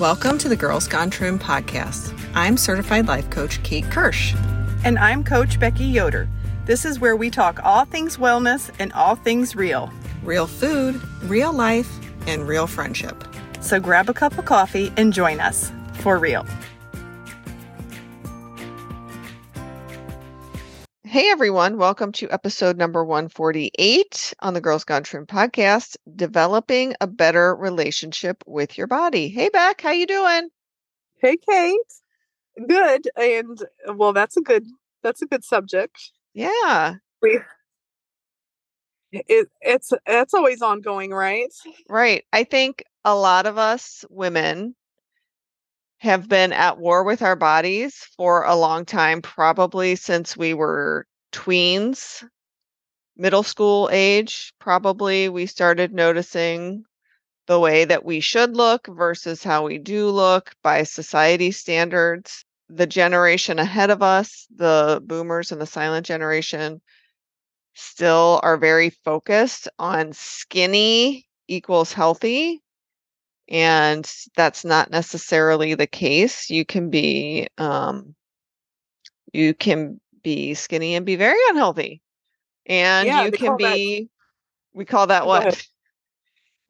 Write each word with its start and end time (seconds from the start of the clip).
Welcome 0.00 0.38
to 0.38 0.48
the 0.48 0.56
Girls 0.56 0.88
Gone 0.88 1.10
Trim 1.10 1.38
podcast. 1.38 2.18
I'm 2.34 2.56
certified 2.56 3.06
life 3.06 3.28
coach 3.28 3.62
Kate 3.62 3.84
Kirsch. 3.90 4.34
And 4.82 4.98
I'm 4.98 5.22
Coach 5.22 5.60
Becky 5.60 5.84
Yoder. 5.84 6.26
This 6.64 6.86
is 6.86 6.98
where 6.98 7.16
we 7.16 7.28
talk 7.28 7.60
all 7.62 7.84
things 7.84 8.16
wellness 8.16 8.70
and 8.78 8.94
all 8.94 9.14
things 9.14 9.54
real. 9.54 9.92
Real 10.22 10.46
food, 10.46 10.98
real 11.24 11.52
life, 11.52 11.98
and 12.26 12.48
real 12.48 12.66
friendship. 12.66 13.22
So 13.60 13.78
grab 13.78 14.08
a 14.08 14.14
cup 14.14 14.38
of 14.38 14.46
coffee 14.46 14.90
and 14.96 15.12
join 15.12 15.38
us 15.38 15.70
for 15.96 16.18
real. 16.18 16.46
Hey 21.10 21.28
everyone, 21.28 21.76
welcome 21.76 22.12
to 22.12 22.30
episode 22.30 22.76
number 22.76 23.04
148 23.04 24.32
on 24.38 24.54
the 24.54 24.60
Girls 24.60 24.84
Gone 24.84 25.02
Trim 25.02 25.26
podcast, 25.26 25.96
developing 26.14 26.94
a 27.00 27.08
better 27.08 27.56
relationship 27.56 28.44
with 28.46 28.78
your 28.78 28.86
body. 28.86 29.26
Hey 29.26 29.48
Beck, 29.48 29.80
how 29.80 29.90
you 29.90 30.06
doing? 30.06 30.50
Hey 31.20 31.36
Kate. 31.36 31.74
Good. 32.68 33.10
And 33.16 33.58
well, 33.96 34.12
that's 34.12 34.36
a 34.36 34.40
good 34.40 34.64
that's 35.02 35.20
a 35.20 35.26
good 35.26 35.42
subject. 35.42 36.12
Yeah. 36.32 36.94
We 37.20 37.40
it, 39.10 39.48
it's 39.60 39.92
it's 40.06 40.32
always 40.32 40.62
ongoing, 40.62 41.10
right? 41.10 41.52
Right. 41.88 42.24
I 42.32 42.44
think 42.44 42.84
a 43.04 43.16
lot 43.16 43.46
of 43.46 43.58
us 43.58 44.04
women 44.10 44.76
have 46.00 46.28
been 46.28 46.52
at 46.52 46.78
war 46.78 47.04
with 47.04 47.20
our 47.20 47.36
bodies 47.36 48.08
for 48.16 48.44
a 48.44 48.56
long 48.56 48.86
time, 48.86 49.20
probably 49.20 49.96
since 49.96 50.34
we 50.34 50.54
were 50.54 51.06
tweens, 51.32 52.24
middle 53.16 53.42
school 53.42 53.88
age. 53.92 54.52
Probably 54.58 55.28
we 55.28 55.46
started 55.46 55.92
noticing 55.92 56.84
the 57.46 57.58
way 57.58 57.84
that 57.84 58.04
we 58.04 58.20
should 58.20 58.56
look 58.56 58.86
versus 58.86 59.42
how 59.42 59.66
we 59.66 59.78
do 59.78 60.08
look 60.10 60.52
by 60.62 60.82
society 60.84 61.50
standards. 61.50 62.44
The 62.68 62.86
generation 62.86 63.58
ahead 63.58 63.90
of 63.90 64.02
us, 64.02 64.46
the 64.54 65.02
boomers 65.04 65.50
and 65.50 65.60
the 65.60 65.66
silent 65.66 66.06
generation, 66.06 66.80
still 67.74 68.40
are 68.42 68.56
very 68.56 68.90
focused 68.90 69.68
on 69.78 70.12
skinny 70.12 71.26
equals 71.48 71.92
healthy 71.92 72.62
and 73.50 74.08
that's 74.36 74.64
not 74.64 74.90
necessarily 74.90 75.74
the 75.74 75.86
case 75.86 76.50
you 76.50 76.64
can 76.64 76.88
be 76.88 77.48
um, 77.58 78.14
you 79.32 79.52
can 79.54 80.00
be 80.22 80.54
skinny 80.54 80.94
and 80.94 81.06
be 81.06 81.16
very 81.16 81.38
unhealthy 81.50 82.02
and 82.66 83.06
Yeah, 83.06 83.24
you 83.24 83.32
can 83.32 83.48
call 83.48 83.58
that- 83.58 83.74
be 83.76 84.08
we 84.72 84.84
call 84.84 85.06
that 85.08 85.26
what 85.26 85.66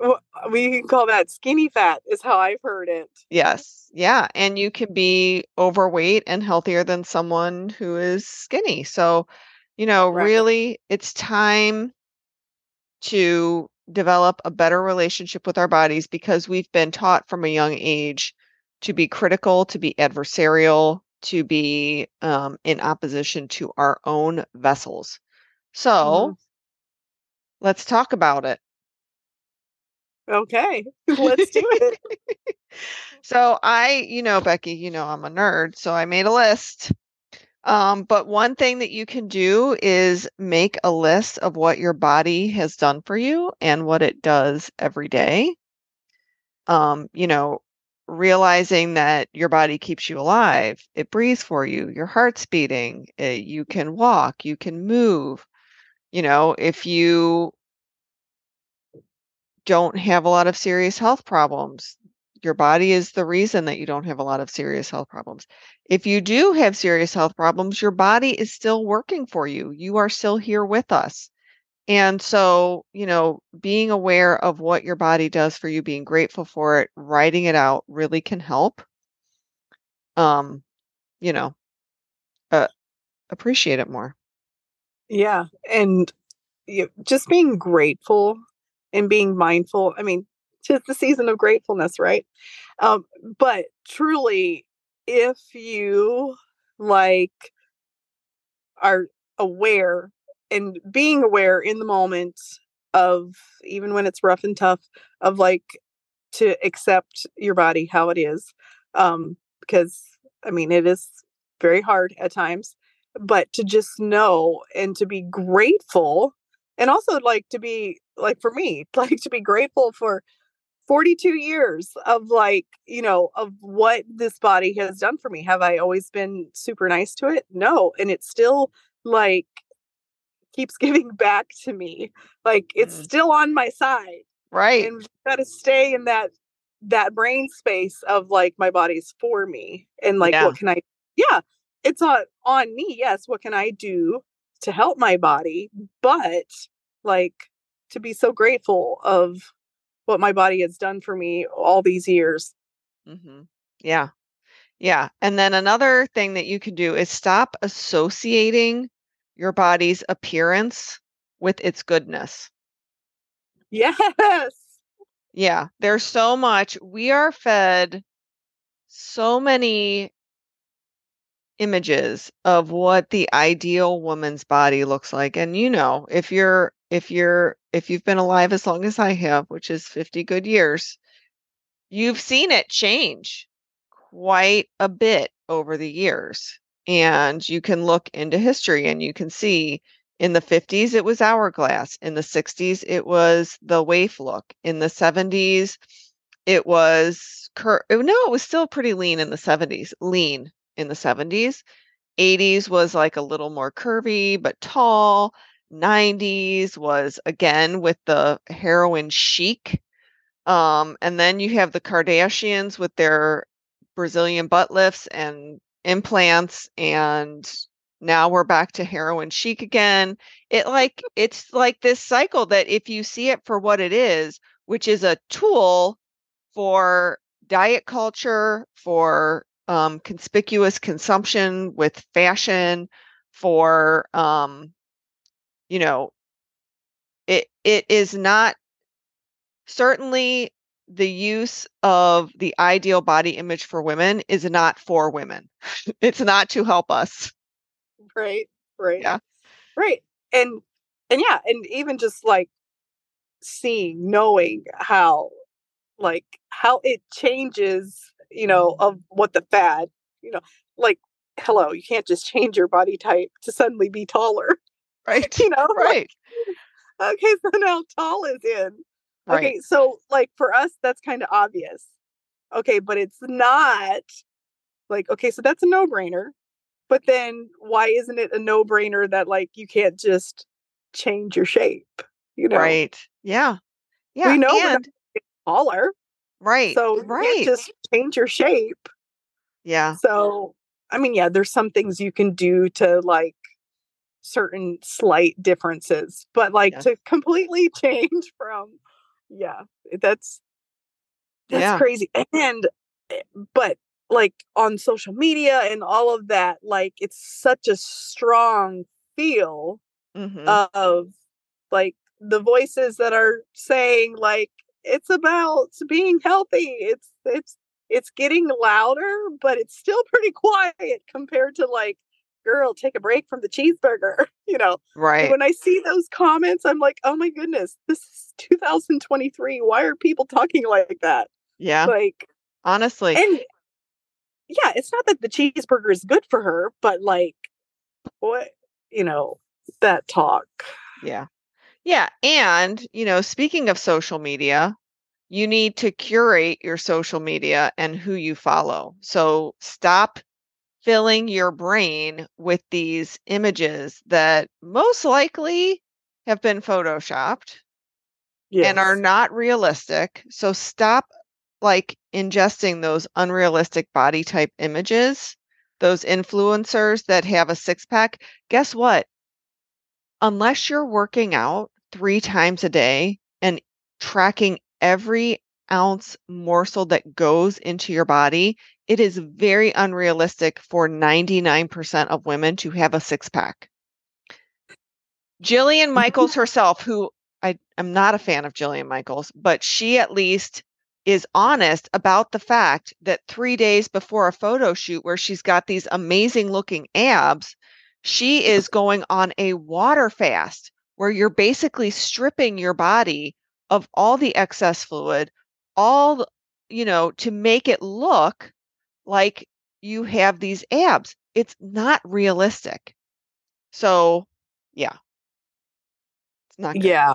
oh, 0.00 0.18
uh, 0.34 0.48
we 0.50 0.70
can 0.70 0.88
call 0.88 1.06
that 1.06 1.30
skinny 1.30 1.68
fat 1.68 2.02
is 2.06 2.22
how 2.22 2.38
I've 2.38 2.60
heard 2.62 2.88
it. 2.88 3.10
yes 3.28 3.90
yeah 3.92 4.28
and 4.34 4.58
you 4.58 4.70
can 4.70 4.92
be 4.94 5.44
overweight 5.58 6.22
and 6.26 6.42
healthier 6.42 6.84
than 6.84 7.04
someone 7.04 7.68
who 7.68 7.96
is 7.96 8.26
skinny 8.26 8.84
so 8.84 9.26
you 9.76 9.86
know 9.86 10.10
Right. 10.10 10.24
really 10.24 10.80
it's 10.88 11.12
time 11.12 11.92
to 13.02 13.68
develop 13.90 14.40
a 14.44 14.50
better 14.50 14.80
relationship 14.82 15.46
with 15.46 15.58
our 15.58 15.68
bodies 15.68 16.06
because 16.06 16.48
we've 16.48 16.70
been 16.72 16.90
taught 16.90 17.28
from 17.28 17.44
a 17.44 17.48
young 17.48 17.72
age 17.72 18.34
to 18.82 18.92
be 18.92 19.08
critical, 19.08 19.64
to 19.66 19.78
be 19.78 19.94
adversarial, 19.98 21.00
to 21.22 21.44
be 21.44 22.08
um, 22.22 22.58
in 22.64 22.80
opposition 22.80 23.48
to 23.48 23.72
our 23.76 24.00
own 24.04 24.44
vessels. 24.54 25.20
So 25.72 26.34
Mhm. 26.34 26.38
let's 27.60 27.84
talk 27.84 28.12
about 28.12 28.44
it. 28.44 28.60
Okay. 30.28 30.84
Let's 31.18 31.50
do 31.50 31.62
it. 31.64 31.98
So 33.22 33.58
I, 33.62 34.06
you 34.08 34.22
know, 34.22 34.40
Becky, 34.40 34.72
you 34.72 34.90
know, 34.90 35.06
I'm 35.06 35.24
a 35.24 35.30
nerd, 35.30 35.76
so 35.76 35.92
I 35.92 36.04
made 36.04 36.26
a 36.26 36.32
list. 36.32 36.92
Um, 37.64 38.02
but 38.04 38.26
one 38.26 38.54
thing 38.56 38.78
that 38.78 38.90
you 38.90 39.06
can 39.06 39.28
do 39.28 39.76
is 39.82 40.28
make 40.38 40.76
a 40.84 40.90
list 40.92 41.38
of 41.38 41.56
what 41.56 41.78
your 41.78 41.92
body 41.94 42.48
has 42.48 42.76
done 42.76 43.02
for 43.02 43.16
you 43.16 43.52
and 43.60 43.86
what 43.86 44.02
it 44.02 44.22
does 44.22 44.70
every 44.78 45.08
day. 45.08 45.54
Um, 46.66 47.08
you 47.12 47.26
know, 47.26 47.60
realizing 48.10 48.94
that 48.94 49.28
your 49.32 49.48
body 49.48 49.78
keeps 49.78 50.08
you 50.10 50.18
alive, 50.20 50.82
it 50.94 51.10
breathes 51.10 51.42
for 51.42 51.64
you, 51.66 51.88
your 51.90 52.06
heart's 52.06 52.46
beating, 52.46 53.08
uh, 53.20 53.24
you 53.24 53.64
can 53.64 53.96
walk, 53.96 54.44
you 54.44 54.56
can 54.56 54.86
move. 54.86 55.46
You 56.12 56.22
know, 56.22 56.54
if 56.58 56.86
you 56.86 57.52
don't 59.64 59.96
have 59.96 60.24
a 60.24 60.28
lot 60.28 60.46
of 60.46 60.56
serious 60.56 60.98
health 60.98 61.24
problems, 61.24 61.96
your 62.42 62.54
body 62.54 62.92
is 62.92 63.12
the 63.12 63.24
reason 63.24 63.66
that 63.66 63.78
you 63.78 63.86
don't 63.86 64.04
have 64.06 64.18
a 64.18 64.24
lot 64.24 64.40
of 64.40 64.50
serious 64.50 64.90
health 64.90 65.08
problems. 65.08 65.46
If 65.88 66.06
you 66.06 66.20
do 66.20 66.52
have 66.52 66.76
serious 66.76 67.12
health 67.12 67.36
problems, 67.36 67.80
your 67.80 67.90
body 67.90 68.30
is 68.30 68.52
still 68.52 68.84
working 68.84 69.26
for 69.26 69.46
you. 69.46 69.70
You 69.70 69.96
are 69.98 70.08
still 70.08 70.38
here 70.38 70.64
with 70.64 70.92
us. 70.92 71.30
And 71.90 72.22
so, 72.22 72.84
you 72.92 73.04
know, 73.04 73.40
being 73.60 73.90
aware 73.90 74.38
of 74.44 74.60
what 74.60 74.84
your 74.84 74.94
body 74.94 75.28
does 75.28 75.56
for 75.58 75.68
you, 75.68 75.82
being 75.82 76.04
grateful 76.04 76.44
for 76.44 76.80
it, 76.80 76.90
writing 76.94 77.46
it 77.46 77.56
out 77.56 77.84
really 77.88 78.20
can 78.20 78.38
help. 78.38 78.80
Um, 80.16 80.62
you 81.20 81.32
know, 81.32 81.54
uh, 82.52 82.68
appreciate 83.30 83.78
it 83.80 83.90
more. 83.90 84.16
Yeah, 85.08 85.46
and 85.70 86.12
you, 86.66 86.90
just 87.04 87.28
being 87.28 87.58
grateful 87.58 88.38
and 88.92 89.08
being 89.08 89.36
mindful. 89.36 89.94
I 89.98 90.02
mean, 90.02 90.26
tis 90.64 90.80
the 90.86 90.94
season 90.94 91.28
of 91.28 91.38
gratefulness, 91.38 91.98
right? 91.98 92.26
Um, 92.80 93.06
but 93.38 93.66
truly, 93.88 94.66
if 95.06 95.38
you 95.54 96.36
like 96.78 97.32
are 98.82 99.06
aware 99.38 100.10
and 100.50 100.78
being 100.90 101.22
aware 101.22 101.60
in 101.60 101.78
the 101.78 101.84
moment 101.84 102.40
of 102.94 103.34
even 103.64 103.94
when 103.94 104.06
it's 104.06 104.22
rough 104.22 104.44
and 104.44 104.56
tough, 104.56 104.80
of 105.20 105.38
like 105.38 105.64
to 106.32 106.56
accept 106.64 107.26
your 107.36 107.54
body 107.54 107.86
how 107.90 108.10
it 108.10 108.18
is, 108.18 108.52
um, 108.94 109.36
because 109.60 110.02
I 110.44 110.50
mean, 110.50 110.72
it 110.72 110.86
is 110.86 111.08
very 111.60 111.80
hard 111.80 112.14
at 112.18 112.32
times 112.32 112.76
but 113.18 113.52
to 113.52 113.64
just 113.64 113.98
know 113.98 114.60
and 114.74 114.96
to 114.96 115.06
be 115.06 115.22
grateful 115.22 116.34
and 116.78 116.90
also 116.90 117.18
like 117.20 117.48
to 117.50 117.58
be 117.58 117.98
like 118.16 118.40
for 118.40 118.50
me 118.52 118.86
like 118.96 119.20
to 119.22 119.30
be 119.30 119.40
grateful 119.40 119.92
for 119.92 120.22
42 120.88 121.30
years 121.36 121.92
of 122.06 122.28
like 122.28 122.66
you 122.86 123.02
know 123.02 123.30
of 123.36 123.52
what 123.60 124.04
this 124.08 124.38
body 124.38 124.74
has 124.78 124.98
done 124.98 125.18
for 125.18 125.30
me. 125.30 125.42
Have 125.44 125.62
i 125.62 125.76
always 125.78 126.10
been 126.10 126.48
super 126.54 126.88
nice 126.88 127.14
to 127.16 127.28
it? 127.28 127.46
No 127.52 127.92
and 127.98 128.10
it's 128.10 128.28
still 128.28 128.70
like 129.04 129.46
keeps 130.52 130.76
giving 130.76 131.08
back 131.16 131.48
to 131.64 131.72
me 131.72 132.10
like 132.44 132.70
it's 132.74 132.96
Mm. 132.98 133.04
still 133.04 133.32
on 133.32 133.54
my 133.54 133.68
side 133.68 134.22
Right. 134.52 134.86
and 134.86 135.06
got 135.26 135.36
to 135.36 135.44
stay 135.44 135.94
in 135.94 136.04
that 136.04 136.30
that 136.82 137.14
brain 137.14 137.48
space 137.48 138.02
of 138.08 138.30
like 138.30 138.54
my 138.58 138.70
body's 138.70 139.14
for 139.20 139.46
me 139.46 139.86
and 140.02 140.18
like 140.18 140.32
Yeah. 140.32 140.46
what 140.46 140.56
can 140.56 140.68
i 140.68 140.76
yeah 141.16 141.40
it's 141.84 142.00
on 142.02 142.24
on 142.44 142.74
me 142.74 142.96
yes 142.98 143.24
what 143.26 143.42
can 143.42 143.52
i 143.54 143.70
do 143.70 144.22
to 144.62 144.72
help 144.72 144.98
my 144.98 145.16
body 145.16 145.70
but 146.02 146.46
like 147.04 147.34
to 147.90 148.00
be 148.00 148.12
so 148.12 148.32
grateful 148.32 148.98
of 149.04 149.52
what 150.06 150.20
my 150.20 150.32
body 150.32 150.60
has 150.62 150.76
done 150.78 151.00
for 151.00 151.14
me 151.14 151.46
all 151.46 151.82
these 151.82 152.08
years 152.08 152.54
hmm 153.06 153.42
Yeah. 153.82 154.08
Yeah. 154.78 155.10
And 155.20 155.38
then 155.38 155.52
another 155.52 156.06
thing 156.14 156.34
that 156.34 156.46
you 156.46 156.58
can 156.58 156.74
do 156.74 156.94
is 156.94 157.10
stop 157.10 157.54
associating 157.60 158.88
your 159.40 159.52
body's 159.52 160.04
appearance 160.06 161.00
with 161.40 161.58
its 161.64 161.82
goodness. 161.82 162.50
yes 163.70 164.52
Yeah. 165.32 165.68
There's 165.78 166.02
so 166.02 166.36
much. 166.36 166.76
We 166.82 167.10
are 167.10 167.32
fed 167.32 168.04
so 168.88 169.40
many 169.40 170.12
images 171.58 172.30
of 172.44 172.70
what 172.70 173.08
the 173.08 173.30
ideal 173.32 174.02
woman's 174.02 174.44
body 174.44 174.84
looks 174.84 175.10
like. 175.12 175.36
And 175.36 175.56
you 175.56 175.70
know, 175.70 176.06
if 176.10 176.32
you're, 176.32 176.72
if 176.90 177.10
you're, 177.10 177.56
if 177.72 177.88
you've 177.88 178.04
been 178.04 178.18
alive 178.18 178.52
as 178.52 178.66
long 178.66 178.84
as 178.84 178.98
I 178.98 179.12
have, 179.12 179.46
which 179.48 179.70
is 179.70 179.86
50 179.86 180.24
good 180.24 180.46
years, 180.46 180.98
you've 181.88 182.20
seen 182.20 182.50
it 182.50 182.68
change 182.68 183.48
quite 184.10 184.68
a 184.78 184.88
bit 184.88 185.30
over 185.48 185.78
the 185.78 185.90
years. 185.90 186.60
And 186.90 187.48
you 187.48 187.62
can 187.62 187.84
look 187.86 188.10
into 188.14 188.38
history 188.38 188.86
and 188.88 189.02
you 189.02 189.14
can 189.14 189.30
see 189.30 189.82
in 190.18 190.34
the 190.34 190.42
50s, 190.42 190.92
it 190.94 191.04
was 191.06 191.22
hourglass. 191.22 191.98
In 192.02 192.14
the 192.14 192.22
60s, 192.22 192.84
it 192.86 193.06
was 193.06 193.58
the 193.62 193.82
waif 193.82 194.20
look. 194.20 194.52
In 194.64 194.78
the 194.80 194.90
70s, 194.90 195.78
it 196.46 196.66
was 196.66 197.50
cur- 197.56 197.84
oh, 197.90 198.02
no, 198.02 198.14
it 198.26 198.30
was 198.30 198.42
still 198.42 198.66
pretty 198.66 198.94
lean 198.94 199.20
in 199.20 199.30
the 199.30 199.38
70s, 199.38 199.94
lean 200.02 200.52
in 200.76 200.88
the 200.88 200.94
70s. 200.96 201.64
80s 202.18 202.68
was 202.68 202.94
like 202.94 203.16
a 203.16 203.22
little 203.22 203.50
more 203.50 203.72
curvy 203.72 204.36
but 204.42 204.60
tall. 204.60 205.34
90s 205.70 206.76
was 206.76 207.20
again 207.26 207.80
with 207.80 207.98
the 208.06 208.38
heroin 208.50 209.08
chic 209.10 209.80
Um, 210.46 210.96
and 211.02 211.18
then 211.20 211.40
you 211.40 211.50
have 211.56 211.72
the 211.72 211.80
Kardashians 211.80 212.78
with 212.78 212.94
their 212.96 213.44
Brazilian 213.96 214.46
butt 214.48 214.70
lifts 214.70 215.06
and 215.08 215.60
implants 215.84 216.68
and 216.76 217.50
now 218.00 218.28
we're 218.28 218.44
back 218.44 218.72
to 218.72 218.84
heroin 218.84 219.30
chic 219.30 219.62
again. 219.62 220.16
It 220.48 220.66
like 220.66 221.02
it's 221.16 221.52
like 221.52 221.80
this 221.80 222.00
cycle 222.00 222.46
that 222.46 222.68
if 222.68 222.88
you 222.88 223.02
see 223.04 223.30
it 223.30 223.40
for 223.44 223.58
what 223.58 223.80
it 223.80 223.92
is, 223.92 224.40
which 224.66 224.88
is 224.88 225.04
a 225.04 225.18
tool 225.28 225.98
for 226.54 227.18
diet 227.46 227.84
culture, 227.86 228.66
for 228.74 229.44
um, 229.68 230.00
conspicuous 230.00 230.78
consumption 230.78 231.74
with 231.74 232.04
fashion, 232.14 232.88
for 233.32 234.06
um, 234.14 234.72
you 235.68 235.78
know, 235.78 236.12
it 237.26 237.46
it 237.64 237.86
is 237.88 238.14
not 238.14 238.56
certainly 239.66 240.52
the 240.90 241.08
use 241.08 241.66
of 241.82 242.32
the 242.36 242.54
ideal 242.58 243.00
body 243.00 243.30
image 243.30 243.64
for 243.64 243.80
women 243.80 244.22
is 244.28 244.44
not 244.44 244.78
for 244.78 245.10
women. 245.10 245.48
it's 246.00 246.20
not 246.20 246.50
to 246.50 246.64
help 246.64 246.90
us. 246.90 247.32
Right. 248.16 248.48
Right. 248.78 249.02
Yeah. 249.02 249.18
Right. 249.76 250.02
And 250.32 250.62
and 251.10 251.20
yeah, 251.20 251.40
and 251.44 251.66
even 251.66 251.98
just 251.98 252.24
like 252.24 252.48
seeing, 253.42 254.10
knowing 254.10 254.64
how 254.74 255.30
like 255.98 256.24
how 256.50 256.80
it 256.84 257.02
changes, 257.12 258.12
you 258.30 258.46
know, 258.46 258.76
of 258.78 258.98
what 259.08 259.32
the 259.32 259.44
fad, 259.50 259.90
you 260.22 260.30
know, 260.30 260.40
like 260.78 260.98
hello, 261.40 261.72
you 261.72 261.82
can't 261.82 262.06
just 262.06 262.26
change 262.26 262.56
your 262.56 262.68
body 262.68 262.96
type 262.96 263.30
to 263.42 263.52
suddenly 263.52 263.88
be 263.88 264.06
taller. 264.06 264.58
Right. 265.06 265.36
You 265.40 265.48
know, 265.50 265.66
right. 265.76 266.08
Like, 267.00 267.14
okay, 267.14 267.34
so 267.42 267.50
now 267.58 267.82
tall 267.98 268.24
is 268.26 268.44
in. 268.44 268.70
Right. 269.30 269.44
Okay, 269.44 269.60
so 269.60 269.98
like 270.10 270.30
for 270.36 270.52
us, 270.54 270.70
that's 270.82 271.00
kind 271.00 271.22
of 271.22 271.28
obvious. 271.32 271.86
Okay, 272.54 272.80
but 272.80 272.98
it's 272.98 273.18
not 273.22 274.02
like, 274.88 275.08
okay, 275.10 275.30
so 275.30 275.40
that's 275.42 275.62
a 275.62 275.68
no 275.68 275.86
brainer. 275.86 276.30
But 276.88 277.06
then 277.06 277.48
why 277.60 277.86
isn't 277.86 278.18
it 278.18 278.32
a 278.32 278.38
no 278.38 278.64
brainer 278.64 279.08
that 279.08 279.28
like 279.28 279.50
you 279.54 279.66
can't 279.66 279.98
just 279.98 280.46
change 280.92 281.36
your 281.36 281.44
shape? 281.44 282.02
You 282.36 282.48
know, 282.48 282.56
Right. 282.58 282.96
Yeah. 283.22 283.58
Yeah. 284.14 284.32
we 284.32 284.38
know 284.38 284.48
we're 284.52 284.74
and 284.74 284.88
taller, 285.46 285.92
right. 286.40 286.74
so 286.74 286.96
you 286.96 287.02
right. 287.02 287.24
can't 287.24 287.44
just 287.46 287.72
change 287.94 288.16
your 288.16 288.26
shape. 288.26 288.88
yeah. 289.62 289.94
So, 289.96 290.54
I 290.90 290.98
mean, 290.98 291.14
yeah, 291.14 291.28
there's 291.28 291.52
some 291.52 291.70
things 291.70 292.00
you 292.00 292.10
can 292.10 292.34
do 292.34 292.68
to 292.70 293.00
like 293.00 293.36
certain 294.22 294.78
slight 294.82 295.40
differences, 295.40 296.26
but 296.34 296.52
like 296.52 296.72
Yes. 296.72 296.84
to 296.84 296.96
completely 297.06 297.70
change 297.80 298.32
from, 298.36 298.70
yeah, 299.30 299.62
that's 300.00 300.40
that's 301.50 301.72
Yeah. 301.72 301.72
crazy. 301.72 302.10
And 302.32 302.66
eh, 303.10 303.22
but 303.54 303.78
like 304.08 304.34
on 304.56 304.78
social 304.78 305.12
media 305.12 305.60
and 305.64 305.82
all 305.82 306.14
of 306.14 306.28
that, 306.28 306.58
like 306.62 306.94
it's 307.00 307.16
such 307.18 307.68
a 307.68 307.76
strong 307.76 308.84
feel 309.16 309.80
hmm 310.14 310.60
of 310.74 311.08
like 311.72 311.96
the 312.20 312.40
voices 312.40 312.96
that 312.98 313.12
are 313.14 313.44
saying 313.54 314.16
like 314.16 314.50
it's 314.84 315.10
about 315.10 315.70
being 315.88 316.20
healthy. 316.24 316.76
It's 316.80 317.10
it's 317.24 317.56
it's 317.90 318.10
getting 318.10 318.48
louder, 318.60 319.28
but 319.40 319.58
it's 319.58 319.76
still 319.78 320.02
pretty 320.12 320.32
quiet 320.36 321.02
compared 321.10 321.56
to 321.56 321.66
like 321.66 321.98
girl 322.44 322.74
take 322.74 322.94
a 322.96 323.00
break 323.00 323.26
from 323.28 323.40
the 323.40 323.48
cheeseburger 323.48 324.26
you 324.46 324.58
know 324.58 324.72
And 324.72 325.02
Right. 325.02 325.30
when 325.30 325.42
i 325.42 325.50
see 325.52 325.80
those 325.84 326.08
comments 326.10 326.64
i'm 326.64 326.78
like 326.78 326.98
oh 327.04 327.16
my 327.16 327.30
goodness 327.30 327.76
this 327.88 327.98
is 327.98 328.34
2023 328.38 329.58
why 329.58 329.82
are 329.84 329.94
people 329.96 330.26
talking 330.26 330.66
like 330.66 330.98
that 331.02 331.28
Yeah. 331.58 331.86
like 331.86 332.26
Honestly. 332.64 333.16
and 333.16 333.40
yeah 334.48 334.72
it's 334.74 334.92
not 334.92 335.06
that 335.06 335.20
the 335.20 335.28
cheeseburger 335.28 335.90
is 335.92 336.04
good 336.04 336.24
for 336.30 336.42
her 336.42 336.72
but 336.82 337.00
like 337.02 337.36
what 338.20 338.48
you 338.90 339.04
know 339.04 339.38
that 339.80 340.06
talk 340.08 340.46
Yeah. 341.02 341.26
Yeah. 341.84 342.08
And, 342.22 342.84
you 342.92 343.06
know, 343.06 343.22
speaking 343.22 343.70
of 343.70 343.78
social 343.78 344.18
media, 344.18 344.76
you 345.30 345.46
need 345.46 345.76
to 345.78 345.90
curate 345.90 346.58
your 346.62 346.76
social 346.76 347.20
media 347.20 347.72
and 347.78 347.96
who 347.96 348.12
you 348.12 348.34
follow. 348.34 348.94
So 349.00 349.54
stop 349.60 350.18
filling 350.82 351.28
your 351.28 351.50
brain 351.50 352.26
with 352.38 352.62
these 352.70 353.18
images 353.26 354.02
that 354.06 354.48
most 354.62 355.04
likely 355.04 355.82
have 356.26 356.40
been 356.40 356.60
photoshopped 356.60 357.56
and 358.62 358.78
are 358.78 358.96
not 358.96 359.32
realistic. 359.32 360.24
So 360.30 360.52
stop 360.52 361.06
like 361.62 361.96
ingesting 362.14 362.82
those 362.82 363.06
unrealistic 363.16 363.88
body 363.92 364.24
type 364.24 364.50
images, 364.58 365.36
those 365.80 366.04
influencers 366.04 367.04
that 367.06 367.24
have 367.24 367.50
a 367.50 367.56
six 367.56 367.86
pack. 367.86 368.22
Guess 368.48 368.74
what? 368.74 369.06
Unless 370.22 370.70
you're 370.70 370.86
working 370.86 371.34
out 371.34 371.70
three 371.92 372.20
times 372.20 372.64
a 372.64 372.68
day 372.68 373.18
and 373.42 373.60
tracking 374.00 374.58
every 374.80 375.42
ounce 375.70 376.16
morsel 376.28 376.86
that 376.86 377.14
goes 377.14 377.58
into 377.58 377.92
your 377.92 378.04
body, 378.04 378.56
it 378.90 378.98
is 378.98 379.16
very 379.18 379.70
unrealistic 379.70 380.58
for 380.58 380.88
99% 380.88 382.08
of 382.08 382.26
women 382.26 382.56
to 382.56 382.70
have 382.70 382.92
a 382.92 382.98
six 382.98 383.28
pack. 383.28 383.70
Jillian 385.40 385.94
Michaels 385.94 386.34
herself, 386.34 386.82
who 386.82 387.08
I, 387.40 387.56
I'm 387.78 387.92
not 387.92 388.16
a 388.16 388.18
fan 388.18 388.44
of 388.44 388.52
Jillian 388.52 388.88
Michaels, 388.88 389.30
but 389.32 389.62
she 389.62 390.00
at 390.00 390.12
least 390.12 390.64
is 391.04 391.24
honest 391.36 391.88
about 391.94 392.32
the 392.32 392.40
fact 392.40 392.92
that 393.02 393.20
three 393.28 393.54
days 393.54 393.86
before 393.86 394.26
a 394.26 394.32
photo 394.32 394.74
shoot 394.74 395.04
where 395.04 395.16
she's 395.16 395.40
got 395.40 395.68
these 395.68 395.86
amazing 395.92 396.50
looking 396.50 396.88
abs, 396.92 397.54
she 398.02 398.44
is 398.44 398.66
going 398.66 399.04
on 399.08 399.32
a 399.38 399.54
water 399.54 400.10
fast 400.10 400.72
where 400.96 401.10
you're 401.10 401.30
basically 401.30 401.90
stripping 401.90 402.58
your 402.58 402.74
body 402.74 403.36
of 403.70 403.88
all 403.94 404.16
the 404.16 404.34
excess 404.34 404.82
fluid, 404.82 405.30
all, 405.76 406.26
you 406.68 406.84
know, 406.84 407.12
to 407.12 407.30
make 407.30 407.68
it 407.68 407.82
look 407.82 408.52
like 409.06 409.48
you 409.82 410.02
have 410.04 410.40
these 410.40 410.64
abs. 410.72 411.16
It's 411.34 411.56
not 411.60 412.00
realistic. 412.04 412.94
So, 413.72 414.26
yeah, 414.74 414.96
it's 416.48 416.58
not 416.58 416.74
good. 416.74 416.84
yeah 416.84 417.14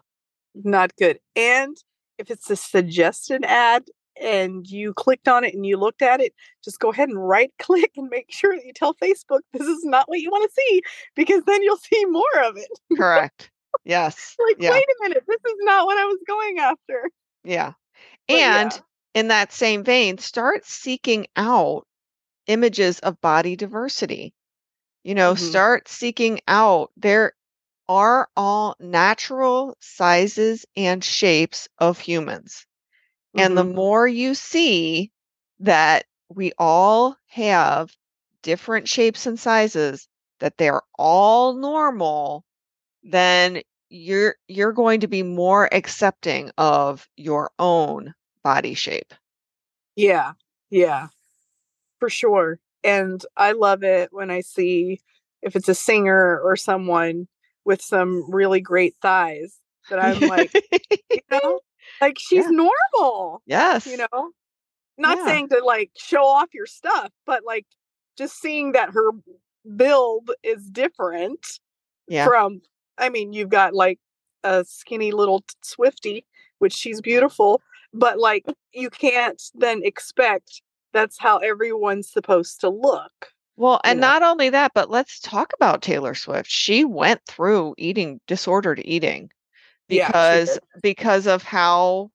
not 0.64 0.96
good 0.98 1.20
and 1.36 1.76
if 2.18 2.32
it's 2.32 2.50
a 2.50 2.56
suggested 2.56 3.44
ad 3.46 3.84
and 4.22 4.66
you 4.68 4.94
clicked 4.94 5.28
on 5.28 5.44
it 5.44 5.54
and 5.54 5.66
you 5.66 5.76
looked 5.76 6.02
at 6.02 6.22
it 6.22 6.34
just 6.64 6.80
go 6.80 6.92
ahead 6.92 7.10
and 7.10 7.28
right 7.28 7.52
click 7.60 7.92
and 7.98 8.08
make 8.10 8.28
sure 8.32 8.56
that 8.56 8.66
you 8.66 8.72
tell 8.74 8.94
facebook 8.96 9.42
this 9.52 9.68
is 9.68 9.84
not 9.84 10.08
what 10.08 10.22
you 10.22 10.30
want 10.32 10.50
to 10.50 10.62
see 10.62 10.82
because 11.16 11.44
then 11.44 11.62
you'll 11.62 11.76
see 11.78 12.06
more 12.06 12.44
of 12.46 12.56
it 12.56 12.70
Correct. 12.98 13.52
Yes. 13.84 14.36
like 14.48 14.56
Yeah. 14.58 14.72
wait 14.72 14.84
a 14.84 14.96
minute 15.10 15.24
this 15.28 15.42
is 15.46 15.58
not 15.64 15.86
what 15.86 15.98
i 15.98 16.06
was 16.06 16.20
going 16.26 16.60
after 16.60 17.10
Yeah. 17.44 17.74
But 18.30 18.36
And 18.38 18.72
yeah. 18.72 18.80
In 19.16 19.30
that 19.30 19.54
same 19.54 19.84
vein, 19.84 20.20
start 20.20 20.66
seeking 20.68 21.28
out 21.38 21.88
images 22.48 23.00
of 23.00 23.22
body 23.22 23.56
diversity. 23.56 24.34
You 25.04 25.16
know, 25.16 25.36
Mhm. 25.36 25.38
start 25.38 25.88
seeking 25.88 26.42
out 26.48 26.92
there 26.98 27.34
are 27.90 28.30
all 28.36 28.76
natural 28.80 29.78
sizes 29.82 30.66
and 30.76 31.04
shapes 31.04 31.68
of 31.80 32.00
humans. 32.00 32.68
And 33.38 33.58
the 33.58 33.64
Mhm. 33.64 33.76
more 33.76 34.08
you 34.08 34.36
see 34.36 35.12
that 35.60 36.06
we 36.30 36.54
all 36.58 37.18
have 37.28 37.92
different 38.42 38.88
shapes 38.90 39.26
and 39.26 39.40
sizes, 39.40 40.08
that 40.40 40.58
they're 40.58 40.82
all 40.98 41.54
normal, 41.54 42.46
then 43.04 43.62
you're 43.90 44.38
you're 44.48 44.74
going 44.74 45.02
to 45.02 45.08
be 45.08 45.24
more 45.24 45.74
accepting 45.74 46.52
of 46.58 47.08
your 47.18 47.52
own 47.60 48.14
body 48.46 48.76
shape. 48.76 49.12
Yeah, 49.96 50.34
yeah, 50.70 51.08
for 52.00 52.10
sure. 52.12 52.60
And 52.84 53.26
I 53.36 53.54
love 53.54 53.84
it 53.84 54.10
when 54.14 54.30
I 54.30 54.42
see 54.42 55.02
if 55.42 55.56
it's 55.56 55.68
a 55.68 55.74
singer 55.74 56.40
or 56.40 56.56
someone 56.56 57.28
with 57.66 57.82
some 57.82 58.30
really 58.32 58.62
great 58.62 58.94
thighs 59.02 59.58
that 59.90 59.98
I'm 60.00 60.20
like, 60.28 60.52
you 61.12 61.22
know, 61.32 61.60
like 62.00 62.18
she's 62.20 62.46
Yeah. 62.46 62.52
normal, 62.94 63.42
yes. 63.48 63.88
you 63.88 63.98
know? 63.98 64.32
Not 65.00 65.18
Yeah. 65.18 65.26
saying 65.26 65.50
to 65.50 65.64
like 65.66 65.90
show 65.98 66.24
off 66.24 66.54
your 66.54 66.68
stuff, 66.68 67.12
but 67.26 67.44
like 67.44 67.66
just 68.16 68.40
seeing 68.40 68.74
that 68.74 68.92
her 68.92 69.10
build 69.76 70.30
is 70.44 70.70
different 70.70 71.60
Yeah. 72.08 72.26
from 72.26 72.62
I 73.00 73.10
mean, 73.10 73.34
you've 73.34 73.50
got 73.50 73.74
like 73.74 74.00
a 74.44 74.64
skinny 74.68 75.12
little 75.12 75.44
Swifty, 75.64 76.26
which 76.60 76.74
she's 76.74 77.02
beautiful, 77.02 77.62
but 77.96 78.20
like 78.20 78.46
you 78.74 78.90
can't 78.90 79.42
then 79.56 79.82
expect 79.84 80.62
that's 80.94 81.20
how 81.20 81.38
everyone's 81.38 82.10
supposed 82.10 82.62
to 82.62 82.70
look. 82.70 83.30
Well, 83.58 83.82
you 83.86 83.92
and 83.92 84.02
know. 84.02 84.08
not 84.08 84.24
only 84.24 84.50
that, 84.50 84.74
but 84.76 84.90
let's 84.90 85.20
talk 85.20 85.54
about 85.54 85.82
Taylor 85.82 86.14
Swift. 86.14 86.50
She 86.50 86.84
went 86.84 87.22
through 87.26 87.74
eating 87.78 88.20
disordered 88.28 88.82
eating 88.84 89.30
because 89.88 90.50
did. 90.50 90.82
because 90.82 91.26
of 91.26 91.42
how 91.42 92.12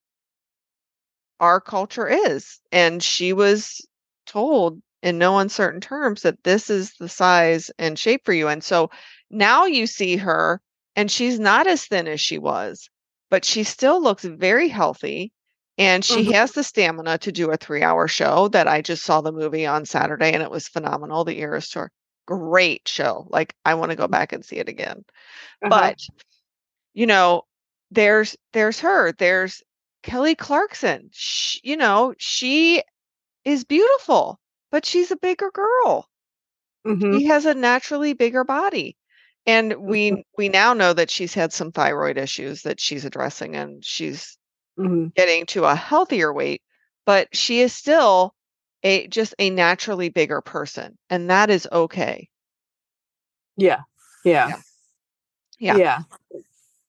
our 1.40 1.60
culture 1.60 2.06
is. 2.06 2.60
And 2.70 3.02
she 3.02 3.32
was 3.32 3.86
told 4.26 4.80
in 5.02 5.18
no 5.18 5.38
uncertain 5.38 5.80
terms 5.80 6.22
that 6.22 6.42
this 6.44 6.68
is 6.68 6.92
the 7.00 7.08
size 7.08 7.70
and 7.78 7.98
shape 7.98 8.24
for 8.24 8.34
you. 8.34 8.48
And 8.48 8.62
so 8.62 8.90
now 9.30 9.64
you 9.64 9.86
see 9.86 10.16
her 10.18 10.60
and 10.94 11.10
she's 11.10 11.38
not 11.38 11.66
as 11.66 11.86
thin 11.86 12.06
as 12.06 12.20
she 12.20 12.38
was, 12.38 12.90
but 13.30 13.44
she 13.44 13.64
still 13.64 14.02
looks 14.02 14.24
very 14.24 14.68
healthy. 14.68 15.32
And 15.80 16.04
she 16.04 16.26
Mhm. 16.26 16.32
has 16.32 16.52
the 16.52 16.62
stamina 16.62 17.18
to 17.18 17.32
do 17.32 17.50
a 17.50 17.56
three 17.58 17.82
hour 17.82 18.06
show 18.08 18.46
that 18.50 18.68
I 18.68 18.82
just 18.82 19.02
saw 19.04 19.20
the 19.20 19.32
movie 19.32 19.66
on 19.66 19.84
Saturday 19.86 20.32
and 20.32 20.44
it 20.44 20.50
was 20.52 20.68
phenomenal. 20.68 21.24
The 21.24 21.40
Eras 21.40 21.70
Tour. 21.70 21.90
Great 22.28 22.86
show. 22.88 23.26
Like, 23.30 23.56
I 23.64 23.74
want 23.74 23.90
to 23.90 23.96
go 23.96 24.06
back 24.08 24.32
and 24.32 24.44
see 24.44 24.58
it 24.58 24.68
again. 24.68 25.04
Uh-huh. 25.62 25.92
But, 25.92 25.98
you 26.94 27.06
know, 27.06 27.42
there's 27.90 28.36
there's 28.52 28.80
her. 28.80 29.12
There's 29.12 29.62
Kelly 30.02 30.34
Clarkson. 30.36 31.10
Sh 31.12 31.58
you 31.64 31.76
know, 31.76 32.14
she 32.18 32.82
is 33.44 33.64
beautiful, 33.64 34.40
but 34.72 34.86
she's 34.86 35.10
a 35.12 35.16
bigger 35.16 35.50
girl. 35.52 36.08
Mhm. 36.86 37.20
She 37.20 37.26
has 37.26 37.46
a 37.46 37.54
naturally 37.54 38.14
bigger 38.14 38.42
body. 38.44 38.96
And 39.46 39.74
we 39.76 40.24
we 40.36 40.48
now 40.48 40.72
know 40.74 40.92
that 40.92 41.10
she's 41.10 41.34
had 41.34 41.52
some 41.52 41.70
thyroid 41.72 42.18
issues 42.18 42.62
that 42.62 42.80
she's 42.80 43.04
addressing 43.04 43.54
and 43.56 43.84
she's 43.84 44.36
Mhm. 44.80 45.12
getting 45.14 45.46
to 45.46 45.64
a 45.64 45.74
healthier 45.76 46.32
weight, 46.32 46.62
but 47.06 47.28
she 47.36 47.60
is 47.60 47.74
still 47.74 48.34
a 48.82 49.06
just 49.08 49.34
a 49.38 49.50
naturally 49.50 50.08
bigger 50.10 50.40
person, 50.40 50.98
and 51.10 51.30
that 51.30 51.50
is 51.50 51.68
okay. 51.72 52.28
Yeah. 53.56 53.82
Yeah. 54.24 54.48
Yeah. 54.48 54.62
Yeah. 55.58 55.76
Yeah. 55.76 55.98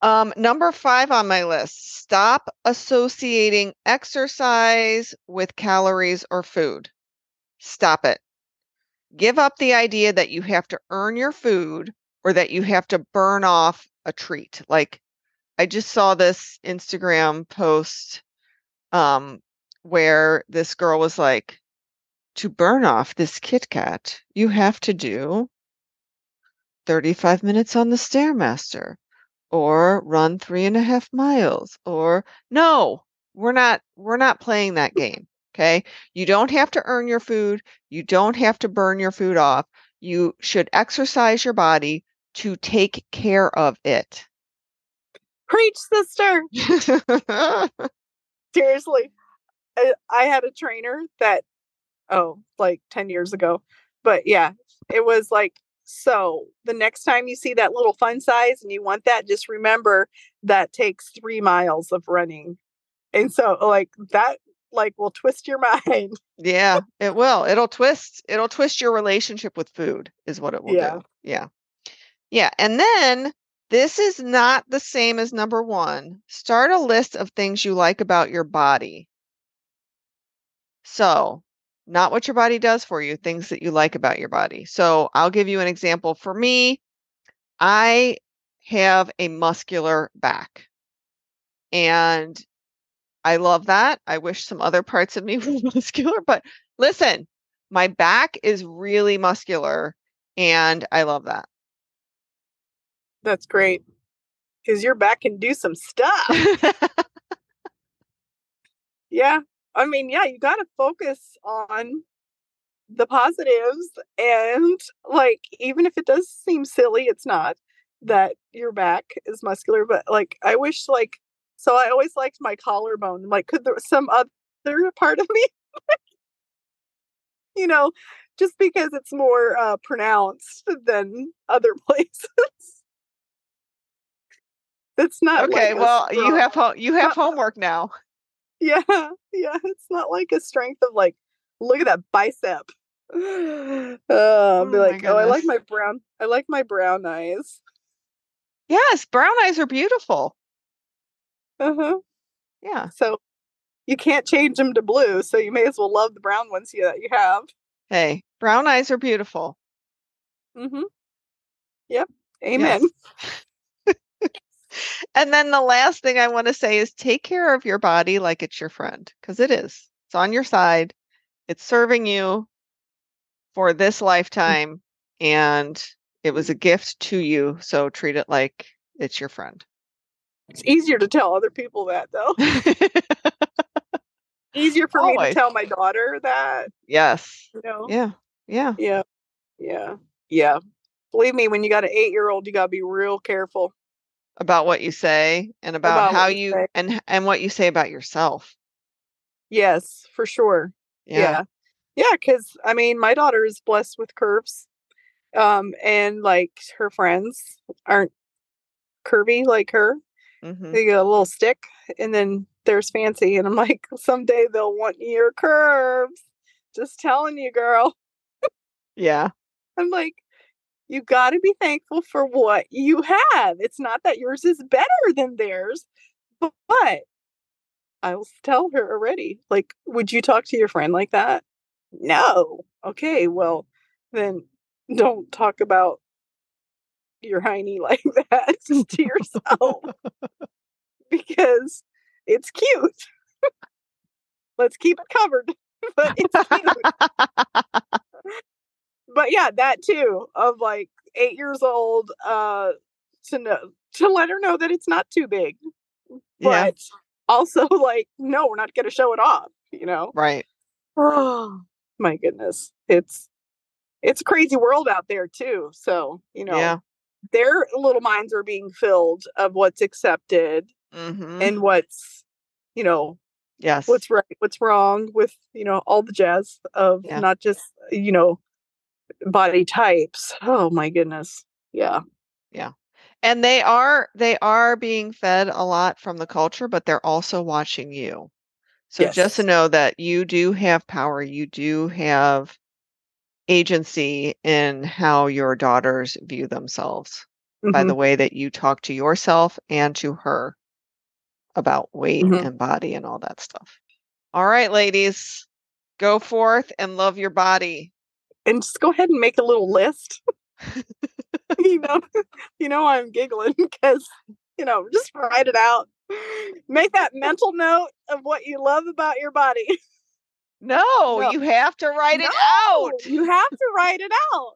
Um, 0.02 0.34
number 0.38 0.72
five 0.72 1.12
on 1.12 1.28
my 1.28 1.44
list, 1.46 1.98
stop 1.98 2.50
associating 2.66 3.74
exercise 3.86 5.16
with 5.28 5.56
calories 5.56 6.26
or 6.32 6.44
food. 6.44 6.90
Stop 7.60 8.06
it. 8.06 8.20
Give 9.16 9.40
up 9.40 9.58
the 9.58 9.74
idea 9.74 10.14
that 10.14 10.30
you 10.30 10.42
have 10.44 10.68
to 10.70 10.80
earn 10.90 11.18
your 11.18 11.32
food 11.32 11.94
or 12.24 12.34
that 12.34 12.52
you 12.52 12.64
have 12.64 12.88
to 12.90 13.00
burn 13.14 13.44
off 13.44 13.88
a 14.06 14.14
treat. 14.14 14.62
Like 14.70 15.02
I 15.58 15.66
just 15.66 15.90
saw 15.92 16.16
this 16.16 16.60
Instagram 16.66 17.48
post 17.48 18.24
um 18.92 19.42
where 19.84 20.44
this 20.50 20.76
girl 20.76 21.00
was 21.00 21.18
like, 21.18 21.60
to 22.36 22.50
burn 22.50 22.86
off 22.86 23.16
this 23.16 23.40
Kit 23.40 23.70
Kat, 23.70 24.22
you 24.34 24.48
have 24.48 24.80
to 24.82 24.94
do 24.94 25.50
35 26.86 27.44
minutes 27.44 27.76
on 27.76 27.90
the 27.90 27.98
Stairmaster 27.98 28.96
or 29.50 30.02
run 30.06 30.40
three 30.40 30.66
and 30.66 30.78
a 30.78 30.82
half 30.82 31.10
miles 31.12 31.78
or 31.86 32.26
no 32.50 33.04
we're 33.34 33.52
not 33.52 33.82
we're 33.96 34.18
not 34.18 34.40
playing 34.40 34.76
that 34.76 34.96
game 34.96 35.28
okay? 35.54 35.84
You 36.14 36.26
don't 36.26 36.50
have 36.52 36.72
to 36.72 36.82
earn 36.86 37.08
your 37.08 37.20
food 37.20 37.62
you 37.90 38.04
don't 38.04 38.36
have 38.36 38.58
to 38.60 38.70
burn 38.70 39.00
your 39.00 39.12
food 39.12 39.38
off 39.38 39.66
you 40.00 40.34
should 40.40 40.70
exercise 40.74 41.44
your 41.44 41.54
body 41.54 42.04
to 42.36 42.56
take 42.56 43.06
care 43.12 43.50
of 43.58 43.78
it 43.84 44.26
Preach, 45.52 45.78
sister. 45.78 46.44
Seriously. 48.56 49.12
I, 49.78 49.94
I 50.10 50.24
had 50.24 50.44
a 50.44 50.52
trainer 50.52 51.02
that 51.20 51.44
oh, 52.10 52.40
like 52.58 52.82
10 52.92 53.10
years 53.10 53.34
ago. 53.34 53.62
But 54.04 54.24
yeah, 54.26 54.52
it 54.94 55.06
was 55.06 55.30
like 55.32 55.54
so 55.84 56.46
the 56.66 56.74
next 56.74 57.04
time 57.04 57.28
you 57.28 57.36
see 57.36 57.54
that 57.54 57.74
little 57.74 57.94
fun 57.94 58.22
size 58.22 58.62
and 58.64 58.72
you 58.72 58.82
want 58.82 59.04
that, 59.06 59.28
just 59.28 59.50
remember 59.50 60.08
that 60.44 60.72
takes 60.74 61.12
three 61.20 61.42
miles 61.42 61.92
of 61.92 62.04
running. 62.08 62.58
And 63.14 63.32
so 63.32 63.58
like 63.62 63.90
that 64.12 64.38
like 64.72 64.94
will 64.98 65.12
twist 65.12 65.48
your 65.50 65.60
mind. 65.86 66.14
yeah 66.38 66.80
it 67.02 67.14
will 67.14 67.44
it'll 67.44 67.68
twist 67.68 68.24
it'll 68.30 68.48
twist 68.48 68.80
your 68.80 68.94
relationship 68.94 69.58
with 69.58 69.68
food 69.70 70.10
is 70.26 70.40
what 70.40 70.54
it 70.54 70.64
will 70.64 70.74
Yeah. 70.76 70.92
do 70.96 71.02
yeah 71.24 71.48
yeah 72.30 72.50
and 72.58 72.80
then 72.80 73.34
this 73.72 73.98
is 74.00 74.20
not 74.20 74.66
the 74.70 74.80
same 74.80 75.20
as 75.20 75.34
number 75.34 75.64
one 75.64 76.22
start 76.28 76.72
a 76.72 76.80
list 76.80 77.16
of 77.16 77.32
things 77.32 77.66
you 77.66 77.74
like 77.74 78.02
about 78.02 78.30
your 78.30 78.46
body 78.46 79.10
so 80.84 81.44
not 81.88 82.12
what 82.12 82.28
your 82.28 82.36
body 82.36 82.60
does 82.60 82.86
for 82.86 83.02
you 83.02 83.18
things 83.18 83.50
that 83.50 83.64
you 83.64 83.72
like 83.72 83.96
about 83.96 84.20
your 84.20 84.30
body 84.30 84.66
so 84.66 85.10
i'll 85.16 85.32
give 85.32 85.48
you 85.48 85.60
an 85.60 85.68
example 85.68 86.16
for 86.16 86.34
me 86.34 86.80
i 87.60 88.18
have 88.66 89.12
a 89.20 89.28
muscular 89.30 90.12
back 90.16 90.68
and 91.74 92.40
I 93.24 93.38
love 93.38 93.68
that. 93.68 94.02
I 94.08 94.18
wish 94.20 94.46
some 94.46 94.62
other 94.62 94.84
parts 94.84 95.18
of 95.18 95.24
me 95.24 95.38
were 95.40 95.60
muscular, 95.76 96.22
but 96.26 96.44
listen, 96.78 97.28
my 97.70 97.88
back 97.88 98.38
is 98.44 98.66
really 98.66 99.18
muscular 99.18 99.96
and 100.38 100.86
I 100.92 101.04
love 101.04 101.26
that. 101.26 101.46
That's 103.24 103.46
great. 103.46 103.84
Cause 104.68 104.84
your 104.84 104.96
back 104.96 105.22
can 105.22 105.38
do 105.40 105.54
some 105.54 105.76
stuff. 105.76 106.30
yeah. 109.10 109.40
I 109.76 109.86
mean, 109.86 110.10
yeah, 110.10 110.26
you 110.26 110.38
got 110.40 110.56
to 110.56 110.66
focus 110.78 111.20
on 111.44 112.04
the 112.90 113.08
positives 113.08 113.90
and 114.20 114.80
like 115.10 115.42
even 115.60 115.86
if 115.86 115.98
it 115.98 116.06
does 116.06 116.28
seem 116.30 116.66
silly, 116.66 117.06
it's 117.06 117.26
not 117.26 117.58
that 118.04 118.36
your 118.54 118.72
back 118.72 119.06
is 119.26 119.42
muscular, 119.44 119.86
but 119.86 120.04
like 120.10 120.36
I 120.44 120.56
wish 120.58 120.86
like 120.90 121.14
so 121.58 121.76
I 121.78 121.90
always 121.90 122.14
liked 122.18 122.38
my 122.42 122.56
collarbone. 122.58 123.30
Like 123.30 123.48
could 123.48 123.64
there 123.66 123.76
some 123.80 124.10
other 124.12 124.92
part 124.98 125.20
of 125.20 125.28
me 125.32 125.48
you 127.56 127.68
know, 127.68 127.92
just 128.40 128.54
because 128.60 128.90
it's 128.94 129.14
more 129.14 129.58
uh 129.58 129.78
pronounced 129.84 130.64
than 130.86 131.32
other 131.50 131.74
places. 131.88 132.81
It's 135.02 135.22
not 135.22 135.50
okay, 135.50 135.74
like 135.74 135.82
well, 135.82 136.08
you 136.14 136.36
have 136.36 136.54
ho- 136.54 136.74
you 136.76 136.94
have 136.94 137.12
Uh, 137.12 137.16
homework 137.16 137.58
now. 137.58 137.90
Yeah, 138.60 138.82
yeah. 138.88 139.58
It's 139.64 139.86
not 139.90 140.12
like 140.12 140.32
a 140.32 140.40
strength 140.40 140.84
of 140.84 140.94
like, 140.94 141.16
look 141.60 141.80
at 141.80 141.88
that 141.88 142.02
bicep. 142.12 142.70
Uh, 143.14 143.18
I'll 144.10 144.66
be 144.72 144.78
Oh 144.78 144.80
like, 144.80 145.04
oh, 145.06 145.18
I 145.18 145.26
like 145.26 145.44
my 145.46 145.58
brown. 145.58 146.02
I 146.20 146.26
like 146.26 146.46
my 146.48 146.62
brown 146.62 147.06
eyes. 147.06 147.60
Yes, 148.70 149.06
brown 149.06 149.34
eyes 149.44 149.58
are 149.58 149.66
beautiful. 149.66 150.36
Uh 151.60 151.74
huh. 151.76 152.00
Yeah. 152.62 152.90
So 152.90 153.20
you 153.88 153.98
can't 153.98 154.26
change 154.28 154.58
them 154.58 154.74
to 154.76 154.82
blue, 154.84 155.24
so 155.24 155.38
you 155.38 155.52
may 155.52 155.66
as 155.66 155.78
well 155.78 155.92
love 155.92 156.14
the 156.14 156.20
brown 156.20 156.50
ones 156.52 156.72
you, 156.74 156.84
that 156.84 157.00
you 157.00 157.10
have. 157.12 157.44
Hey, 157.90 158.24
brown 158.40 158.68
eyes 158.68 158.92
are 158.92 158.98
beautiful. 158.98 159.58
Mm-hmm. 160.56 160.84
Yep. 161.90 162.10
Amen. 162.46 162.90
And 165.16 165.34
then 165.34 165.52
the 165.52 165.62
last 165.62 166.02
thing 166.02 166.18
I 166.18 166.28
want 166.28 166.48
to 166.48 166.54
say 166.54 166.78
is 166.78 166.94
take 166.94 167.24
care 167.24 167.54
of 167.54 167.66
your 167.66 167.80
body 167.80 168.20
like 168.20 168.42
it's 168.44 168.60
your 168.60 168.70
friend 168.70 169.12
because 169.20 169.40
it 169.40 169.52
is. 169.52 169.90
It's 170.08 170.16
on 170.16 170.34
your 170.34 170.44
side. 170.44 170.94
It's 171.48 171.64
serving 171.64 172.06
you 172.06 172.48
for 173.54 173.74
this 173.74 174.00
mm. 174.00 174.06
lifetime 174.06 174.82
and 175.20 175.84
it 176.24 176.34
was 176.34 176.50
a 176.50 176.56
mm. 176.56 176.60
gift 176.60 177.00
to 177.02 177.18
you, 177.18 177.58
so 177.62 177.90
treat 177.90 178.16
it 178.16 178.30
like 178.30 178.68
it's 179.00 179.20
your 179.20 179.30
friend. 179.30 179.64
It's 180.50 180.64
easier 180.66 180.98
to 180.98 181.08
tell 181.08 181.34
other 181.34 181.50
people 181.50 181.86
that 181.86 182.10
though. 182.12 182.36
Easier 184.54 184.88
for 184.90 185.06
me 185.06 185.18
to 185.18 185.34
tell 185.34 185.52
my 185.52 185.64
daughter 185.64 186.20
that. 186.24 186.68
yes. 186.86 187.50
You 187.54 187.62
know. 187.64 187.86
Yeah. 187.88 188.12
Yeah. 188.48 188.74
Yeah. 188.78 189.04
Yeah. 189.58 189.96
Yeah. 190.30 190.60
Believe 191.12 191.36
me, 191.36 191.48
when 191.48 191.64
you 191.64 191.70
got 191.70 191.86
an 191.86 191.90
eight 191.90 192.12
year 192.12 192.30
old, 192.30 192.46
you 192.46 192.54
got 192.54 192.64
to 192.64 192.70
be 192.70 192.82
real 192.82 193.18
careful. 193.18 193.74
About 194.42 194.66
what 194.66 194.82
you 194.82 194.92
say 194.92 195.52
and 195.62 195.76
about, 195.76 196.10
About 196.10 196.14
how 196.14 196.28
you 196.28 196.52
say. 196.52 196.68
and 196.74 197.00
and 197.08 197.26
what 197.28 197.42
you 197.42 197.50
say 197.50 197.68
about 197.68 197.92
yourself. 197.92 198.56
Yes, 199.52 200.08
for 200.16 200.26
sure. 200.26 200.74
Yeah. 201.06 201.44
Yeah. 201.96 202.16
Cause 202.26 202.58
I 202.66 202.74
mean, 202.74 203.00
my 203.00 203.14
daughter 203.14 203.46
is 203.46 203.62
blessed 203.64 204.00
with 204.00 204.16
curves. 204.16 204.68
Um, 205.38 205.76
and 205.84 206.24
like 206.24 206.60
her 206.80 206.90
friends 206.90 207.40
aren't 207.86 208.12
curvy 209.06 209.46
like 209.46 209.70
her. 209.72 209.98
Mhm. 210.44 210.72
They 210.74 210.86
get 210.86 210.98
a 210.98 211.04
little 211.04 211.26
stick 211.26 211.60
and 212.00 212.12
then 212.12 212.48
there's 212.66 212.90
fancy. 212.90 213.38
And 213.38 213.46
I'm 213.48 213.56
like, 213.68 213.88
someday 213.96 214.48
they'll 214.52 214.76
want 214.76 214.96
your 215.00 215.32
curves. 215.34 216.20
Just 216.76 217.00
telling 217.00 217.38
you, 217.38 217.52
girl. 217.52 217.96
Yeah. 218.96 219.30
I'm 219.78 219.90
like, 219.92 220.16
you 220.92 221.02
got 221.02 221.30
to 221.32 221.40
be 221.40 221.56
thankful 221.62 222.02
for 222.02 222.26
what 222.26 222.66
you 222.70 223.02
have. 223.02 223.58
It's 223.62 223.80
not 223.80 224.02
that 224.04 224.18
yours 224.18 224.44
is 224.44 224.62
better 224.70 224.86
than 225.16 225.38
theirs, 225.38 225.86
but, 226.40 227.02
I 228.04 228.16
will 228.16 228.28
tell 228.44 228.70
her 228.74 228.92
already. 228.92 229.40
Like, 229.50 229.74
would 229.86 230.12
you 230.12 230.22
talk 230.22 230.46
to 230.46 230.58
your 230.58 230.68
friend 230.68 230.92
like 230.92 231.12
that? 231.12 231.44
No. 231.92 232.62
Okay, 232.84 233.28
well, 233.28 233.68
then 234.12 234.46
don't 234.96 235.32
talk 235.32 235.62
about 235.62 236.00
your 237.22 237.42
hiney 237.42 237.80
like 237.82 238.04
that 238.32 238.56
to 238.68 239.04
yourself 239.04 239.84
because 241.12 241.84
it's 242.26 242.52
cute. 242.52 243.06
let's 244.58 244.78
keep 244.78 245.00
it 245.00 245.18
covered. 245.18 245.52
but 245.96 246.14
it's 246.18 246.36
cute. 246.50 248.01
But 249.14 249.32
yeah, 249.32 249.50
that 249.56 249.82
too 249.82 250.28
of 250.36 250.60
like 250.60 250.90
eight 251.16 251.38
years 251.38 251.62
old, 251.62 252.12
uh, 252.26 252.72
to 253.26 253.40
know 253.40 253.58
to 253.94 254.08
let 254.08 254.30
her 254.30 254.40
know 254.40 254.58
that 254.58 254.72
it's 254.72 254.88
not 254.88 255.10
too 255.12 255.28
big, 255.28 255.58
Yeah. 256.40 256.66
but 256.72 256.78
also 257.28 257.68
like, 257.68 258.08
no, 258.18 258.48
we're 258.48 258.56
not 258.56 258.74
going 258.74 258.86
to 258.86 258.92
show 258.92 259.14
it 259.14 259.20
off. 259.20 259.50
You 259.72 259.86
know? 259.86 260.12
right. 260.14 260.46
Oh 260.98 261.62
my 262.00 262.18
goodness, 262.18 262.72
it's 262.88 263.30
it's 264.02 264.22
a 264.22 264.26
crazy 264.26 264.56
world 264.58 264.88
out 264.88 265.06
there 265.08 265.28
too. 265.28 265.70
So 265.74 266.22
you 266.34 266.44
know, 266.46 266.58
Yeah. 266.58 266.78
their 267.32 267.68
little 267.76 268.02
minds 268.02 268.34
are 268.34 268.44
being 268.44 268.70
filled 268.72 269.24
of 269.38 269.54
what's 269.54 269.82
accepted 269.82 270.68
hmm 270.94 271.42
and 271.42 271.62
what's 271.62 272.26
you 272.76 272.84
know 272.84 273.18
yes. 273.60 273.88
what's 273.88 274.10
right 274.10 274.26
what's 274.40 274.60
wrong 274.60 275.10
with 275.14 275.34
you 275.54 275.64
know 275.64 275.82
all 275.88 276.04
the 276.04 276.12
jazz 276.12 276.60
of 276.74 277.06
Yeah. 277.06 277.20
not 277.22 277.40
just 277.40 277.62
you 277.92 278.12
know 278.12 278.40
body 279.26 279.66
types. 279.66 280.34
Oh 280.42 280.70
my 280.70 280.90
goodness. 280.90 281.44
Yeah. 281.74 282.02
Yeah. 282.52 282.72
and 283.24 283.44
they 283.44 283.62
are 283.62 284.10
they 284.16 284.38
are 284.40 284.76
being 284.76 285.12
fed 285.14 285.48
a 285.50 285.64
lot 285.64 286.00
from 286.00 286.18
the 286.18 286.28
culture 286.28 286.68
but 286.68 286.86
they're 286.86 287.06
also 287.06 287.42
watching 287.42 287.92
you. 287.92 288.30
So 288.90 289.08
just 289.10 289.38
to 289.38 289.44
know 289.44 289.68
that 289.70 290.00
you 290.00 290.26
do 290.26 290.52
have 290.54 290.86
power 290.88 291.22
you 291.22 291.46
do 291.48 291.88
have 291.90 292.58
agency 293.48 294.36
in 294.44 294.84
how 294.84 295.28
your 295.28 295.56
daughters 295.56 296.18
view 296.24 296.48
themselves 296.48 297.26
by 297.72 297.84
Mhm. 297.84 297.88
the 297.88 297.96
way 297.96 298.16
that 298.16 298.34
you 298.34 298.50
talk 298.50 298.82
to 298.82 298.94
yourself 298.94 299.60
and 299.70 299.96
to 299.98 300.14
her 300.14 300.56
about 301.56 301.90
weight 301.94 302.24
Mhm. 302.24 302.46
and 302.46 302.58
body 302.58 302.96
and 302.96 303.06
all 303.06 303.20
that 303.20 303.40
stuff. 303.40 303.80
All 304.34 304.46
right 304.48 304.72
ladies 304.72 305.48
go 306.00 306.20
forth 306.20 306.72
and 306.80 306.98
love 306.98 307.18
your 307.18 307.30
body 307.30 307.94
and 308.46 308.62
just 308.62 308.80
go 308.80 308.92
ahead 308.92 309.10
and 309.10 309.20
make 309.20 309.38
a 309.38 309.44
little 309.44 309.72
list. 309.72 310.22
You 311.60 311.80
know 311.80 312.00
you 312.60 312.70
know 312.70 312.88
i'm 312.88 313.12
giggling 313.12 313.54
because 313.58 314.08
you 314.58 314.66
know 314.66 314.88
just 314.92 315.12
write 315.16 315.48
it 315.48 315.56
out. 315.56 315.90
Make 316.68 316.92
that 316.94 317.12
mental 317.14 317.54
note 317.54 317.90
of 318.10 318.20
what 318.24 318.46
you 318.46 318.64
love 318.64 318.86
about 318.88 319.20
your 319.20 319.32
body. 319.32 319.68
No, 320.64 320.78
No. 321.20 321.32
you 321.32 321.40
have 321.40 321.76
to 321.78 321.90
write 321.90 322.20
it 322.20 322.32
out. 322.70 323.06
you 323.06 323.26
have 323.26 323.50
to 323.50 323.66
write 323.76 324.00
it 324.00 324.12
out. 324.34 324.54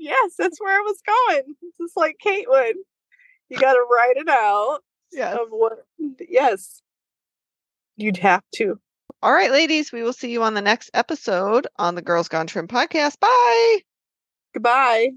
Yes 0.00 0.32
that's 0.38 0.58
where 0.60 0.78
i 0.78 0.80
was 0.80 1.02
going. 1.06 1.54
Just 1.78 1.94
like 1.96 2.16
kate 2.18 2.48
would. 2.48 2.76
You 3.50 3.58
got 3.58 3.74
to 3.74 3.84
write 3.90 4.16
it 4.16 4.28
out 4.30 4.78
yes. 5.12 5.36
of 5.38 5.48
what 5.50 5.74
yes. 6.26 6.80
You'd 7.96 8.16
have 8.16 8.42
to 8.54 8.80
All 9.22 9.32
right, 9.32 9.52
ladies, 9.52 9.92
we 9.92 10.02
will 10.02 10.12
see 10.12 10.32
you 10.32 10.42
on 10.42 10.54
the 10.54 10.60
next 10.60 10.90
episode 10.94 11.68
on 11.76 11.94
the 11.94 12.02
Girls 12.02 12.28
Gone 12.28 12.48
Trim 12.48 12.66
podcast. 12.66 13.20
Bye. 13.20 13.82
goodbye 14.52 15.10